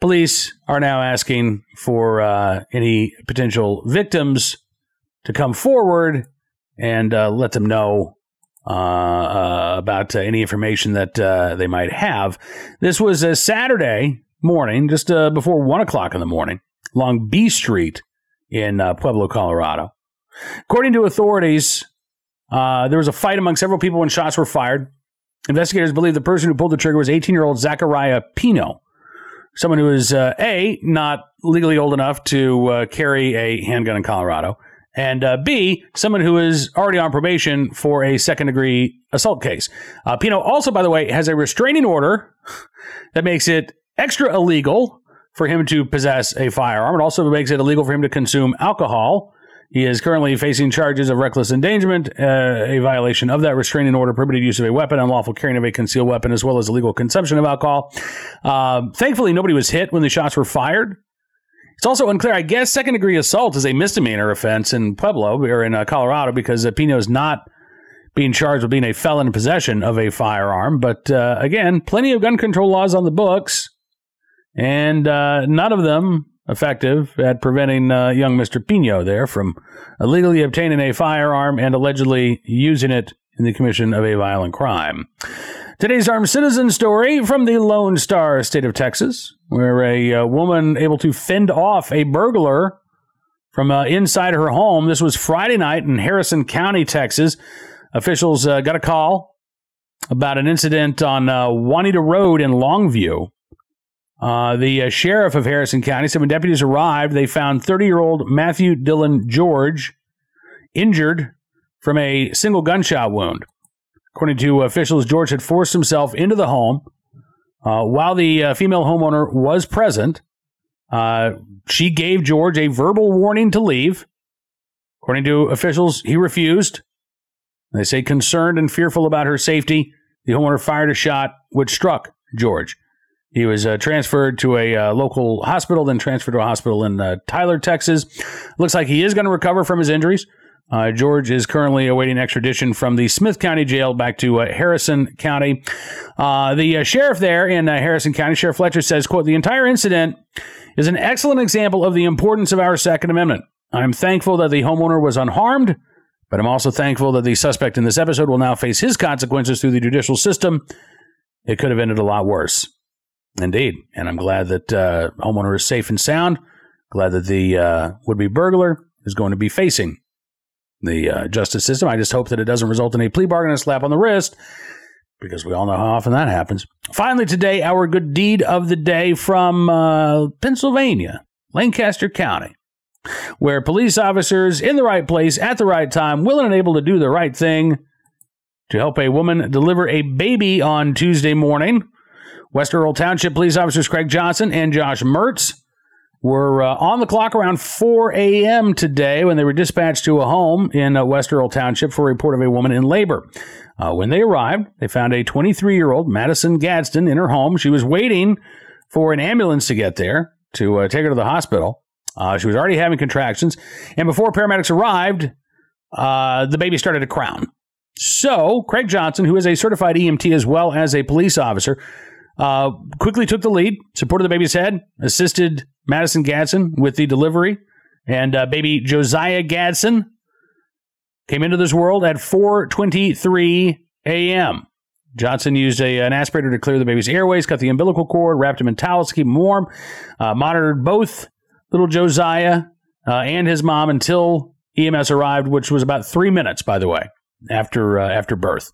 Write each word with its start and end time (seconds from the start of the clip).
Police 0.00 0.54
are 0.66 0.80
now 0.80 1.02
asking 1.02 1.62
for 1.76 2.22
uh, 2.22 2.64
any 2.72 3.14
potential 3.28 3.82
victims 3.86 4.56
to 5.24 5.34
come 5.34 5.52
forward 5.52 6.26
and 6.78 7.12
uh, 7.12 7.30
let 7.30 7.52
them 7.52 7.66
know 7.66 8.16
uh, 8.66 8.70
uh 8.70 9.74
about 9.78 10.14
uh, 10.14 10.20
any 10.20 10.40
information 10.40 10.94
that 10.94 11.18
uh, 11.18 11.54
they 11.54 11.66
might 11.66 11.92
have. 11.92 12.38
This 12.80 12.98
was 12.98 13.22
a 13.22 13.36
Saturday 13.36 14.22
morning, 14.42 14.88
just 14.88 15.08
before 15.08 15.62
one 15.62 15.82
o'clock 15.82 16.14
in 16.14 16.20
the 16.20 16.26
morning, 16.26 16.60
along 16.94 17.28
B 17.28 17.50
Street 17.50 18.02
in 18.50 18.78
Pueblo, 18.98 19.28
Colorado. 19.28 19.92
According 20.60 20.94
to 20.94 21.04
authorities, 21.04 21.84
there 22.50 22.96
was 22.96 23.08
a 23.08 23.12
fight 23.12 23.38
among 23.38 23.56
several 23.56 23.78
people 23.78 24.00
when 24.00 24.08
shots 24.08 24.38
were 24.38 24.46
fired. 24.46 24.90
Investigators 25.48 25.92
believe 25.92 26.14
the 26.14 26.20
person 26.22 26.48
who 26.48 26.54
pulled 26.54 26.72
the 26.72 26.78
trigger 26.78 26.96
was 26.96 27.10
18 27.10 27.34
year 27.34 27.44
old 27.44 27.58
Zachariah 27.58 28.22
Pino, 28.34 28.80
someone 29.54 29.78
who 29.78 29.90
is 29.90 30.12
A, 30.12 30.78
not 30.82 31.20
legally 31.42 31.78
old 31.78 31.92
enough 31.92 32.24
to 32.24 32.86
carry 32.90 33.34
a 33.34 33.62
handgun 33.64 33.96
in 33.96 34.02
Colorado 34.02 34.58
and 34.94 35.22
uh, 35.22 35.36
B, 35.36 35.84
someone 35.94 36.20
who 36.20 36.38
is 36.38 36.70
already 36.76 36.98
on 36.98 37.10
probation 37.10 37.70
for 37.70 38.02
a 38.02 38.18
second 38.18 38.48
degree 38.48 38.98
assault 39.12 39.42
case. 39.42 39.68
Uh, 40.04 40.16
Pino 40.16 40.40
also, 40.40 40.70
by 40.70 40.82
the 40.82 40.90
way, 40.90 41.10
has 41.10 41.28
a 41.28 41.36
restraining 41.36 41.84
order 41.84 42.34
that 43.14 43.24
makes 43.24 43.48
it 43.48 43.72
extra 43.98 44.34
illegal 44.34 45.00
for 45.32 45.46
him 45.46 45.64
to 45.66 45.84
possess 45.84 46.36
a 46.36 46.50
firearm. 46.50 47.00
It 47.00 47.02
also 47.02 47.30
makes 47.30 47.50
it 47.50 47.60
illegal 47.60 47.84
for 47.84 47.92
him 47.92 48.02
to 48.02 48.08
consume 48.08 48.54
alcohol. 48.58 49.32
He 49.72 49.84
is 49.84 50.00
currently 50.00 50.36
facing 50.36 50.72
charges 50.72 51.10
of 51.10 51.18
reckless 51.18 51.52
endangerment, 51.52 52.08
uh, 52.18 52.64
a 52.66 52.80
violation 52.80 53.30
of 53.30 53.40
that 53.42 53.54
restraining 53.54 53.94
order, 53.94 54.12
prohibited 54.12 54.42
use 54.42 54.58
of 54.58 54.66
a 54.66 54.72
weapon, 54.72 54.98
unlawful 54.98 55.32
carrying 55.32 55.56
of 55.56 55.62
a 55.64 55.70
concealed 55.70 56.08
weapon, 56.08 56.32
as 56.32 56.42
well 56.42 56.58
as 56.58 56.68
illegal 56.68 56.92
consumption 56.92 57.38
of 57.38 57.44
alcohol. 57.44 57.94
Uh, 58.42 58.82
thankfully, 58.96 59.32
nobody 59.32 59.54
was 59.54 59.70
hit 59.70 59.92
when 59.92 60.02
the 60.02 60.08
shots 60.08 60.36
were 60.36 60.44
fired. 60.44 60.96
It's 61.76 61.86
also 61.86 62.10
unclear. 62.10 62.34
I 62.34 62.42
guess 62.42 62.72
second 62.72 62.94
degree 62.94 63.16
assault 63.16 63.54
is 63.54 63.64
a 63.64 63.72
misdemeanor 63.72 64.32
offense 64.32 64.72
in 64.72 64.96
Pueblo 64.96 65.40
or 65.40 65.62
in 65.62 65.72
uh, 65.72 65.84
Colorado 65.84 66.32
because 66.32 66.68
Pino 66.72 66.98
is 66.98 67.08
not 67.08 67.48
being 68.16 68.32
charged 68.32 68.62
with 68.62 68.72
being 68.72 68.84
a 68.84 68.92
felon 68.92 69.28
in 69.28 69.32
possession 69.32 69.84
of 69.84 69.98
a 69.98 70.10
firearm. 70.10 70.80
But 70.80 71.10
uh, 71.12 71.36
again, 71.38 71.80
plenty 71.80 72.12
of 72.12 72.20
gun 72.20 72.36
control 72.36 72.68
laws 72.68 72.94
on 72.94 73.04
the 73.04 73.10
books, 73.12 73.70
and 74.56 75.06
uh, 75.06 75.46
none 75.46 75.72
of 75.72 75.84
them 75.84 76.26
effective 76.48 77.18
at 77.18 77.40
preventing 77.40 77.90
uh, 77.90 78.10
young 78.10 78.36
Mr. 78.36 78.64
Pino 78.64 79.04
there 79.04 79.26
from 79.26 79.54
illegally 80.00 80.42
obtaining 80.42 80.80
a 80.80 80.92
firearm 80.92 81.58
and 81.58 81.74
allegedly 81.74 82.40
using 82.44 82.90
it 82.90 83.12
in 83.38 83.44
the 83.44 83.52
commission 83.52 83.94
of 83.94 84.04
a 84.04 84.14
violent 84.16 84.52
crime. 84.52 85.08
Today's 85.78 86.08
armed 86.08 86.28
citizen 86.28 86.70
story 86.70 87.24
from 87.24 87.46
the 87.46 87.58
Lone 87.58 87.96
Star 87.96 88.42
State 88.42 88.66
of 88.66 88.74
Texas, 88.74 89.34
where 89.48 89.82
a, 89.82 90.10
a 90.10 90.22
uh, 90.22 90.26
woman 90.26 90.76
able 90.76 90.98
to 90.98 91.12
fend 91.12 91.50
off 91.50 91.90
a 91.90 92.02
burglar 92.02 92.78
from 93.52 93.70
uh, 93.70 93.84
inside 93.84 94.34
her 94.34 94.48
home. 94.48 94.86
This 94.86 95.00
was 95.00 95.16
Friday 95.16 95.56
night 95.56 95.84
in 95.84 95.98
Harrison 95.98 96.44
County, 96.44 96.84
Texas. 96.84 97.36
Officials 97.94 98.46
uh, 98.46 98.60
got 98.60 98.76
a 98.76 98.80
call 98.80 99.36
about 100.10 100.38
an 100.38 100.46
incident 100.46 101.02
on 101.02 101.28
uh, 101.28 101.50
Juanita 101.50 102.00
Road 102.00 102.40
in 102.40 102.50
Longview. 102.50 103.28
Uh, 104.20 104.56
the 104.56 104.82
uh, 104.82 104.90
sheriff 104.90 105.34
of 105.34 105.46
Harrison 105.46 105.80
County 105.80 106.06
said 106.06 106.20
when 106.20 106.28
deputies 106.28 106.60
arrived, 106.60 107.14
they 107.14 107.26
found 107.26 107.64
30 107.64 107.86
year 107.86 107.98
old 107.98 108.30
Matthew 108.30 108.74
Dillon 108.74 109.28
George 109.28 109.94
injured 110.74 111.34
from 111.80 111.96
a 111.96 112.32
single 112.32 112.62
gunshot 112.62 113.10
wound. 113.10 113.44
According 114.14 114.36
to 114.38 114.62
officials, 114.62 115.06
George 115.06 115.30
had 115.30 115.42
forced 115.42 115.72
himself 115.72 116.14
into 116.14 116.34
the 116.34 116.48
home 116.48 116.82
uh, 117.64 117.84
while 117.84 118.14
the 118.14 118.44
uh, 118.44 118.54
female 118.54 118.84
homeowner 118.84 119.32
was 119.32 119.64
present. 119.64 120.20
Uh, 120.92 121.32
she 121.68 121.88
gave 121.90 122.22
George 122.22 122.58
a 122.58 122.66
verbal 122.66 123.12
warning 123.12 123.50
to 123.52 123.60
leave. 123.60 124.06
According 125.02 125.24
to 125.24 125.44
officials, 125.44 126.02
he 126.02 126.16
refused. 126.16 126.82
They 127.72 127.84
say, 127.84 128.02
concerned 128.02 128.58
and 128.58 128.70
fearful 128.70 129.06
about 129.06 129.26
her 129.26 129.38
safety, 129.38 129.94
the 130.24 130.32
homeowner 130.32 130.60
fired 130.60 130.90
a 130.90 130.94
shot 130.94 131.34
which 131.50 131.70
struck 131.70 132.12
George. 132.36 132.76
He 133.32 133.46
was 133.46 133.64
uh, 133.64 133.76
transferred 133.76 134.38
to 134.40 134.56
a 134.56 134.76
uh, 134.76 134.94
local 134.94 135.42
hospital, 135.42 135.84
then 135.84 135.98
transferred 135.98 136.32
to 136.32 136.40
a 136.40 136.44
hospital 136.44 136.84
in 136.84 137.00
uh, 137.00 137.16
Tyler, 137.26 137.58
Texas. 137.58 138.06
Looks 138.58 138.74
like 138.74 138.88
he 138.88 139.04
is 139.04 139.14
going 139.14 139.24
to 139.24 139.30
recover 139.30 139.64
from 139.64 139.78
his 139.78 139.88
injuries. 139.88 140.26
Uh, 140.72 140.92
George 140.92 141.30
is 141.30 141.46
currently 141.46 141.88
awaiting 141.88 142.16
extradition 142.16 142.72
from 142.72 142.96
the 142.96 143.08
Smith 143.08 143.38
County 143.38 143.64
Jail 143.64 143.92
back 143.92 144.18
to 144.18 144.40
uh, 144.40 144.52
Harrison 144.52 145.14
County. 145.16 145.62
Uh, 146.16 146.54
the 146.54 146.84
sheriff 146.84 147.18
there 147.18 147.48
in 147.48 147.66
Harrison 147.66 148.12
County, 148.12 148.34
Sheriff 148.34 148.56
Fletcher, 148.56 148.80
says, 148.80 149.06
"quote 149.06 149.24
The 149.24 149.34
entire 149.34 149.66
incident 149.66 150.16
is 150.76 150.86
an 150.86 150.96
excellent 150.96 151.40
example 151.40 151.84
of 151.84 151.94
the 151.94 152.04
importance 152.04 152.52
of 152.52 152.60
our 152.60 152.76
Second 152.76 153.10
Amendment. 153.10 153.44
I'm 153.72 153.92
thankful 153.92 154.36
that 154.38 154.50
the 154.50 154.62
homeowner 154.62 155.00
was 155.02 155.16
unharmed, 155.16 155.76
but 156.30 156.40
I'm 156.40 156.46
also 156.46 156.70
thankful 156.70 157.12
that 157.12 157.24
the 157.24 157.34
suspect 157.34 157.78
in 157.78 157.84
this 157.84 157.98
episode 157.98 158.28
will 158.28 158.38
now 158.38 158.54
face 158.54 158.80
his 158.80 158.96
consequences 158.96 159.60
through 159.60 159.72
the 159.72 159.80
judicial 159.80 160.16
system. 160.16 160.66
It 161.44 161.58
could 161.58 161.70
have 161.70 161.78
ended 161.78 161.98
a 161.98 162.04
lot 162.04 162.26
worse, 162.26 162.68
indeed. 163.40 163.74
And 163.94 164.08
I'm 164.08 164.16
glad 164.16 164.48
that 164.48 164.72
uh, 164.72 165.10
homeowner 165.18 165.54
is 165.54 165.66
safe 165.66 165.90
and 165.90 166.00
sound. 166.00 166.38
Glad 166.90 167.10
that 167.10 167.26
the 167.26 167.98
would-be 168.06 168.28
burglar 168.28 168.86
is 169.04 169.14
going 169.14 169.30
to 169.30 169.36
be 169.36 169.48
facing." 169.48 169.98
the 170.82 171.10
uh, 171.10 171.28
justice 171.28 171.64
system. 171.64 171.88
I 171.88 171.96
just 171.96 172.12
hope 172.12 172.28
that 172.28 172.40
it 172.40 172.44
doesn't 172.44 172.68
result 172.68 172.94
in 172.94 173.00
a 173.00 173.10
plea 173.10 173.26
bargain 173.26 173.50
and 173.50 173.58
a 173.58 173.62
slap 173.62 173.82
on 173.82 173.90
the 173.90 173.98
wrist, 173.98 174.34
because 175.20 175.44
we 175.44 175.52
all 175.52 175.66
know 175.66 175.76
how 175.76 175.92
often 175.92 176.12
that 176.12 176.28
happens. 176.28 176.66
Finally, 176.92 177.26
today, 177.26 177.62
our 177.62 177.86
good 177.86 178.14
deed 178.14 178.42
of 178.42 178.68
the 178.68 178.76
day 178.76 179.14
from 179.14 179.68
uh, 179.68 180.28
Pennsylvania, 180.40 181.24
Lancaster 181.52 182.08
County, 182.08 182.54
where 183.38 183.60
police 183.60 183.98
officers 183.98 184.60
in 184.60 184.76
the 184.76 184.82
right 184.82 185.06
place 185.06 185.38
at 185.38 185.58
the 185.58 185.66
right 185.66 185.90
time, 185.90 186.24
willing 186.24 186.46
and 186.46 186.54
able 186.54 186.74
to 186.74 186.80
do 186.80 186.98
the 186.98 187.10
right 187.10 187.36
thing 187.36 187.76
to 188.70 188.78
help 188.78 188.98
a 188.98 189.10
woman 189.10 189.50
deliver 189.50 189.88
a 189.88 190.02
baby 190.02 190.62
on 190.62 190.94
Tuesday 190.94 191.34
morning. 191.34 191.82
West 192.52 192.74
Earl 192.74 192.94
Township 192.94 193.34
police 193.34 193.56
officers 193.56 193.88
Craig 193.88 194.08
Johnson 194.08 194.52
and 194.52 194.72
Josh 194.72 195.02
Mertz 195.02 195.54
were 196.22 196.62
uh, 196.62 196.74
on 196.76 197.00
the 197.00 197.06
clock 197.06 197.34
around 197.34 197.60
4 197.60 198.12
a.m. 198.12 198.74
today 198.74 199.24
when 199.24 199.36
they 199.36 199.44
were 199.44 199.52
dispatched 199.52 200.04
to 200.04 200.20
a 200.20 200.26
home 200.26 200.70
in 200.72 200.96
uh, 200.96 201.04
West 201.04 201.32
Earl 201.32 201.48
Township 201.48 201.92
for 201.92 202.08
a 202.08 202.12
report 202.12 202.34
of 202.34 202.42
a 202.42 202.50
woman 202.50 202.72
in 202.72 202.82
labor. 202.82 203.28
Uh, 203.78 203.94
when 203.94 204.10
they 204.10 204.20
arrived, 204.20 204.66
they 204.80 204.88
found 204.88 205.14
a 205.14 205.24
23 205.24 205.74
year 205.74 205.92
old 205.92 206.08
Madison 206.08 206.58
Gadsden 206.58 207.08
in 207.08 207.16
her 207.16 207.28
home. 207.28 207.56
She 207.56 207.70
was 207.70 207.84
waiting 207.84 208.36
for 208.88 209.12
an 209.12 209.20
ambulance 209.20 209.66
to 209.68 209.74
get 209.74 209.96
there 209.96 210.32
to 210.54 210.80
uh, 210.80 210.88
take 210.88 211.04
her 211.04 211.10
to 211.10 211.14
the 211.14 211.24
hospital. 211.24 211.82
Uh, 212.16 212.36
she 212.36 212.48
was 212.48 212.56
already 212.56 212.76
having 212.76 212.98
contractions, 212.98 213.56
and 213.96 214.06
before 214.06 214.32
paramedics 214.32 214.70
arrived, 214.70 215.30
uh, 215.92 216.44
the 216.46 216.58
baby 216.58 216.76
started 216.76 217.00
to 217.00 217.06
crown. 217.06 217.46
So, 217.96 218.62
Craig 218.62 218.88
Johnson, 218.88 219.24
who 219.24 219.36
is 219.36 219.46
a 219.46 219.54
certified 219.54 219.94
EMT 219.94 220.34
as 220.34 220.44
well 220.44 220.72
as 220.72 220.94
a 220.94 221.02
police 221.04 221.38
officer, 221.38 221.80
uh, 222.40 222.70
quickly 222.98 223.26
took 223.26 223.42
the 223.42 223.50
lead, 223.50 223.78
supported 223.94 224.24
the 224.24 224.30
baby's 224.30 224.54
head, 224.54 224.80
assisted 225.00 225.64
Madison 225.86 226.22
Gadsden 226.22 226.74
with 226.78 226.96
the 226.96 227.06
delivery, 227.06 227.58
and 228.06 228.34
uh, 228.34 228.46
baby 228.46 228.80
Josiah 228.80 229.42
Gadsden 229.42 230.10
came 231.28 231.42
into 231.42 231.58
this 231.58 231.74
world 231.74 232.02
at 232.02 232.16
4:23 232.16 233.78
a.m. 234.06 234.66
Johnson 235.16 235.54
used 235.54 235.80
a, 235.80 235.98
an 235.98 236.12
aspirator 236.12 236.50
to 236.50 236.58
clear 236.58 236.78
the 236.78 236.84
baby's 236.86 237.08
airways, 237.08 237.44
cut 237.44 237.60
the 237.60 237.68
umbilical 237.68 238.06
cord, 238.06 238.38
wrapped 238.38 238.60
him 238.60 238.68
in 238.68 238.76
towels 238.76 239.08
to 239.08 239.14
keep 239.14 239.26
him 239.26 239.34
warm, 239.34 239.66
uh, 240.18 240.34
monitored 240.34 240.82
both 240.82 241.28
little 241.72 241.88
Josiah 241.88 242.62
uh, 243.06 243.16
and 243.16 243.46
his 243.46 243.62
mom 243.62 243.90
until 243.90 244.54
EMS 244.78 245.10
arrived, 245.10 245.48
which 245.48 245.70
was 245.70 245.82
about 245.82 246.06
three 246.06 246.30
minutes, 246.30 246.62
by 246.62 246.78
the 246.78 246.88
way, 246.88 247.10
after 247.50 247.98
uh, 247.98 248.08
after 248.08 248.34
birth. 248.34 248.72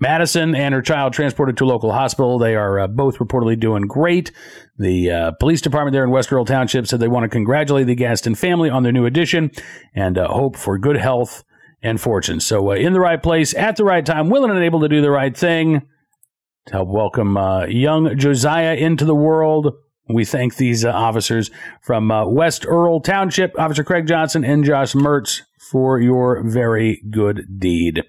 Madison 0.00 0.54
and 0.54 0.74
her 0.74 0.82
child 0.82 1.12
transported 1.12 1.56
to 1.56 1.64
a 1.64 1.66
local 1.66 1.92
hospital. 1.92 2.38
They 2.38 2.54
are 2.54 2.80
uh, 2.80 2.86
both 2.86 3.18
reportedly 3.18 3.58
doing 3.58 3.82
great. 3.82 4.30
The 4.78 5.10
uh, 5.10 5.30
police 5.32 5.60
department 5.60 5.92
there 5.92 6.04
in 6.04 6.10
West 6.10 6.32
Earl 6.32 6.44
Township 6.44 6.86
said 6.86 7.00
they 7.00 7.08
want 7.08 7.24
to 7.24 7.28
congratulate 7.28 7.86
the 7.86 7.96
Gadsden 7.96 8.36
family 8.36 8.70
on 8.70 8.84
their 8.84 8.92
new 8.92 9.06
addition 9.06 9.50
and 9.94 10.16
uh, 10.16 10.28
hope 10.28 10.56
for 10.56 10.78
good 10.78 10.96
health 10.96 11.42
and 11.82 12.00
fortune. 12.00 12.40
So, 12.40 12.70
uh, 12.70 12.74
in 12.74 12.92
the 12.92 13.00
right 13.00 13.22
place 13.22 13.54
at 13.54 13.76
the 13.76 13.84
right 13.84 14.04
time, 14.04 14.30
willing 14.30 14.50
and 14.50 14.62
able 14.62 14.80
to 14.80 14.88
do 14.88 15.00
the 15.00 15.10
right 15.10 15.36
thing 15.36 15.82
to 16.66 16.72
help 16.72 16.88
welcome 16.88 17.36
uh, 17.36 17.66
young 17.66 18.16
Josiah 18.16 18.74
into 18.74 19.04
the 19.04 19.14
world. 19.14 19.74
We 20.08 20.24
thank 20.24 20.56
these 20.56 20.86
officers 20.86 21.50
from 21.82 22.08
West 22.34 22.64
Earl 22.66 23.00
Township, 23.00 23.58
Officer 23.58 23.84
Craig 23.84 24.06
Johnson 24.06 24.42
and 24.42 24.64
Josh 24.64 24.94
Mertz, 24.94 25.42
for 25.70 26.00
your 26.00 26.42
very 26.42 27.02
good 27.10 27.46
deed. 27.58 28.04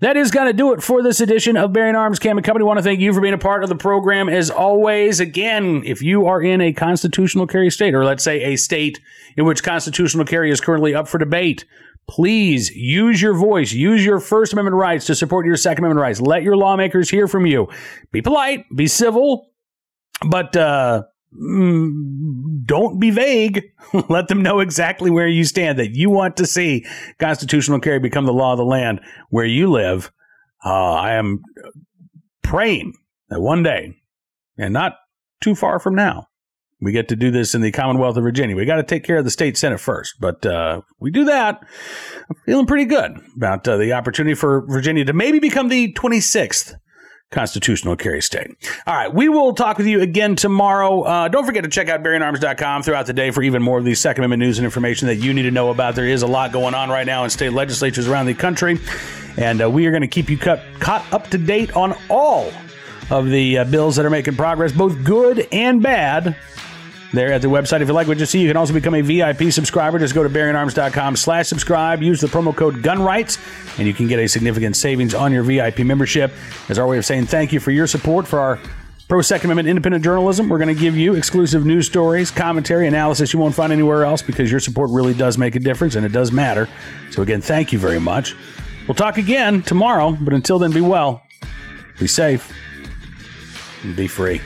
That 0.00 0.16
is 0.16 0.30
going 0.30 0.46
to 0.46 0.52
do 0.52 0.72
it 0.72 0.82
for 0.82 1.02
this 1.02 1.20
edition 1.20 1.56
of 1.56 1.72
Bearing 1.72 1.94
Arms 1.94 2.18
Cam 2.18 2.38
and 2.38 2.44
Company. 2.44 2.64
I 2.64 2.66
want 2.66 2.78
to 2.78 2.82
thank 2.82 3.00
you 3.00 3.12
for 3.12 3.20
being 3.20 3.34
a 3.34 3.38
part 3.38 3.62
of 3.62 3.68
the 3.68 3.76
program 3.76 4.28
as 4.28 4.50
always. 4.50 5.20
Again, 5.20 5.82
if 5.84 6.00
you 6.02 6.26
are 6.26 6.42
in 6.42 6.60
a 6.60 6.72
constitutional 6.72 7.46
carry 7.46 7.70
state, 7.70 7.94
or 7.94 8.04
let's 8.04 8.24
say 8.24 8.42
a 8.52 8.56
state 8.56 8.98
in 9.36 9.44
which 9.44 9.62
constitutional 9.62 10.24
carry 10.24 10.50
is 10.50 10.60
currently 10.60 10.94
up 10.94 11.06
for 11.06 11.18
debate, 11.18 11.66
please 12.08 12.70
use 12.70 13.20
your 13.20 13.34
voice, 13.34 13.72
use 13.72 14.04
your 14.04 14.18
First 14.18 14.52
Amendment 14.52 14.76
rights 14.76 15.06
to 15.06 15.14
support 15.14 15.46
your 15.46 15.56
Second 15.56 15.84
Amendment 15.84 16.02
rights. 16.02 16.20
Let 16.20 16.42
your 16.42 16.56
lawmakers 16.56 17.10
hear 17.10 17.28
from 17.28 17.46
you. 17.46 17.68
Be 18.10 18.22
polite, 18.22 18.64
be 18.74 18.86
civil, 18.86 19.50
but 20.28 20.56
uh, 20.56 21.02
don't 21.32 22.98
be 22.98 23.10
vague. 23.10 23.62
Let 24.08 24.28
them 24.28 24.42
know 24.42 24.60
exactly 24.60 25.10
where 25.10 25.28
you 25.28 25.44
stand, 25.44 25.78
that 25.78 25.94
you 25.94 26.10
want 26.10 26.36
to 26.38 26.46
see 26.46 26.84
constitutional 27.18 27.80
carry 27.80 27.98
become 27.98 28.26
the 28.26 28.32
law 28.32 28.52
of 28.52 28.58
the 28.58 28.64
land 28.64 29.00
where 29.30 29.44
you 29.44 29.70
live. 29.70 30.10
Uh, 30.64 30.92
I 30.94 31.14
am 31.14 31.42
praying 32.42 32.94
that 33.28 33.40
one 33.40 33.62
day, 33.62 33.94
and 34.58 34.74
not 34.74 34.96
too 35.40 35.54
far 35.54 35.78
from 35.78 35.94
now, 35.94 36.26
we 36.80 36.92
get 36.92 37.08
to 37.08 37.16
do 37.16 37.30
this 37.30 37.54
in 37.54 37.60
the 37.60 37.72
Commonwealth 37.72 38.16
of 38.16 38.22
Virginia. 38.22 38.56
We 38.56 38.64
got 38.64 38.76
to 38.76 38.82
take 38.82 39.04
care 39.04 39.18
of 39.18 39.24
the 39.24 39.30
state 39.30 39.56
senate 39.56 39.80
first, 39.80 40.14
but 40.18 40.44
uh, 40.44 40.80
we 40.98 41.10
do 41.10 41.24
that. 41.24 41.60
I'm 42.28 42.36
feeling 42.44 42.66
pretty 42.66 42.86
good 42.86 43.12
about 43.36 43.68
uh, 43.68 43.76
the 43.76 43.92
opportunity 43.92 44.34
for 44.34 44.66
Virginia 44.66 45.04
to 45.04 45.12
maybe 45.12 45.38
become 45.38 45.68
the 45.68 45.92
26th 45.92 46.74
constitutional 47.30 47.96
carry 47.96 48.20
state. 48.20 48.50
All 48.86 48.94
right, 48.94 49.12
we 49.12 49.28
will 49.28 49.54
talk 49.54 49.78
with 49.78 49.86
you 49.86 50.00
again 50.00 50.34
tomorrow. 50.36 51.02
Uh, 51.02 51.28
don't 51.28 51.46
forget 51.46 51.62
to 51.64 51.70
check 51.70 51.88
out 51.88 52.02
bearingarms.com 52.02 52.82
throughout 52.82 53.06
the 53.06 53.12
day 53.12 53.30
for 53.30 53.42
even 53.42 53.62
more 53.62 53.78
of 53.78 53.84
these 53.84 54.00
Second 54.00 54.24
Amendment 54.24 54.48
news 54.48 54.58
and 54.58 54.64
information 54.64 55.06
that 55.08 55.16
you 55.16 55.32
need 55.32 55.42
to 55.42 55.50
know 55.50 55.70
about. 55.70 55.94
There 55.94 56.08
is 56.08 56.22
a 56.22 56.26
lot 56.26 56.52
going 56.52 56.74
on 56.74 56.90
right 56.90 57.06
now 57.06 57.24
in 57.24 57.30
state 57.30 57.52
legislatures 57.52 58.08
around 58.08 58.26
the 58.26 58.34
country, 58.34 58.78
and 59.36 59.62
uh, 59.62 59.70
we 59.70 59.86
are 59.86 59.90
going 59.90 60.02
to 60.02 60.08
keep 60.08 60.28
you 60.28 60.38
cut, 60.38 60.60
caught 60.80 61.10
up 61.12 61.30
to 61.30 61.38
date 61.38 61.76
on 61.76 61.94
all 62.08 62.52
of 63.10 63.28
the 63.28 63.58
uh, 63.58 63.64
bills 63.64 63.96
that 63.96 64.04
are 64.04 64.10
making 64.10 64.36
progress, 64.36 64.72
both 64.72 65.02
good 65.04 65.46
and 65.52 65.82
bad 65.82 66.36
there 67.12 67.32
at 67.32 67.42
the 67.42 67.48
website. 67.48 67.80
If 67.80 67.88
you 67.88 67.94
like 67.94 68.08
what 68.08 68.18
you 68.18 68.26
see, 68.26 68.40
you 68.40 68.48
can 68.48 68.56
also 68.56 68.72
become 68.72 68.94
a 68.94 69.02
VIP 69.02 69.52
subscriber. 69.52 69.98
Just 69.98 70.14
go 70.14 70.22
to 70.22 70.28
bearingarms.com 70.28 71.16
slash 71.16 71.48
subscribe. 71.48 72.02
Use 72.02 72.20
the 72.20 72.26
promo 72.26 72.54
code 72.54 72.82
GUNRIGHTS, 72.82 73.78
and 73.78 73.86
you 73.86 73.94
can 73.94 74.06
get 74.06 74.18
a 74.18 74.28
significant 74.28 74.76
savings 74.76 75.14
on 75.14 75.32
your 75.32 75.42
VIP 75.42 75.80
membership. 75.80 76.32
As 76.68 76.78
our 76.78 76.86
way 76.86 76.98
of 76.98 77.04
saying 77.04 77.26
thank 77.26 77.52
you 77.52 77.60
for 77.60 77.70
your 77.70 77.86
support 77.86 78.26
for 78.26 78.38
our 78.38 78.58
pro 79.10 79.20
Second 79.20 79.50
Amendment 79.50 79.68
independent 79.68 80.04
journalism. 80.04 80.48
We're 80.48 80.58
going 80.58 80.74
to 80.74 80.80
give 80.80 80.96
you 80.96 81.14
exclusive 81.14 81.66
news 81.66 81.86
stories, 81.86 82.30
commentary, 82.30 82.86
analysis 82.86 83.32
you 83.32 83.40
won't 83.40 83.56
find 83.56 83.72
anywhere 83.72 84.04
else 84.04 84.22
because 84.22 84.50
your 84.50 84.60
support 84.60 84.88
really 84.90 85.14
does 85.14 85.36
make 85.36 85.56
a 85.56 85.60
difference 85.60 85.96
and 85.96 86.06
it 86.06 86.12
does 86.12 86.30
matter. 86.30 86.68
So, 87.10 87.22
again, 87.22 87.40
thank 87.40 87.72
you 87.72 87.78
very 87.80 87.98
much. 87.98 88.36
We'll 88.86 88.94
talk 88.94 89.18
again 89.18 89.62
tomorrow, 89.62 90.16
but 90.20 90.32
until 90.32 90.60
then, 90.60 90.70
be 90.70 90.80
well, 90.80 91.22
be 91.98 92.06
safe, 92.06 92.52
and 93.82 93.96
be 93.96 94.06
free. 94.06 94.40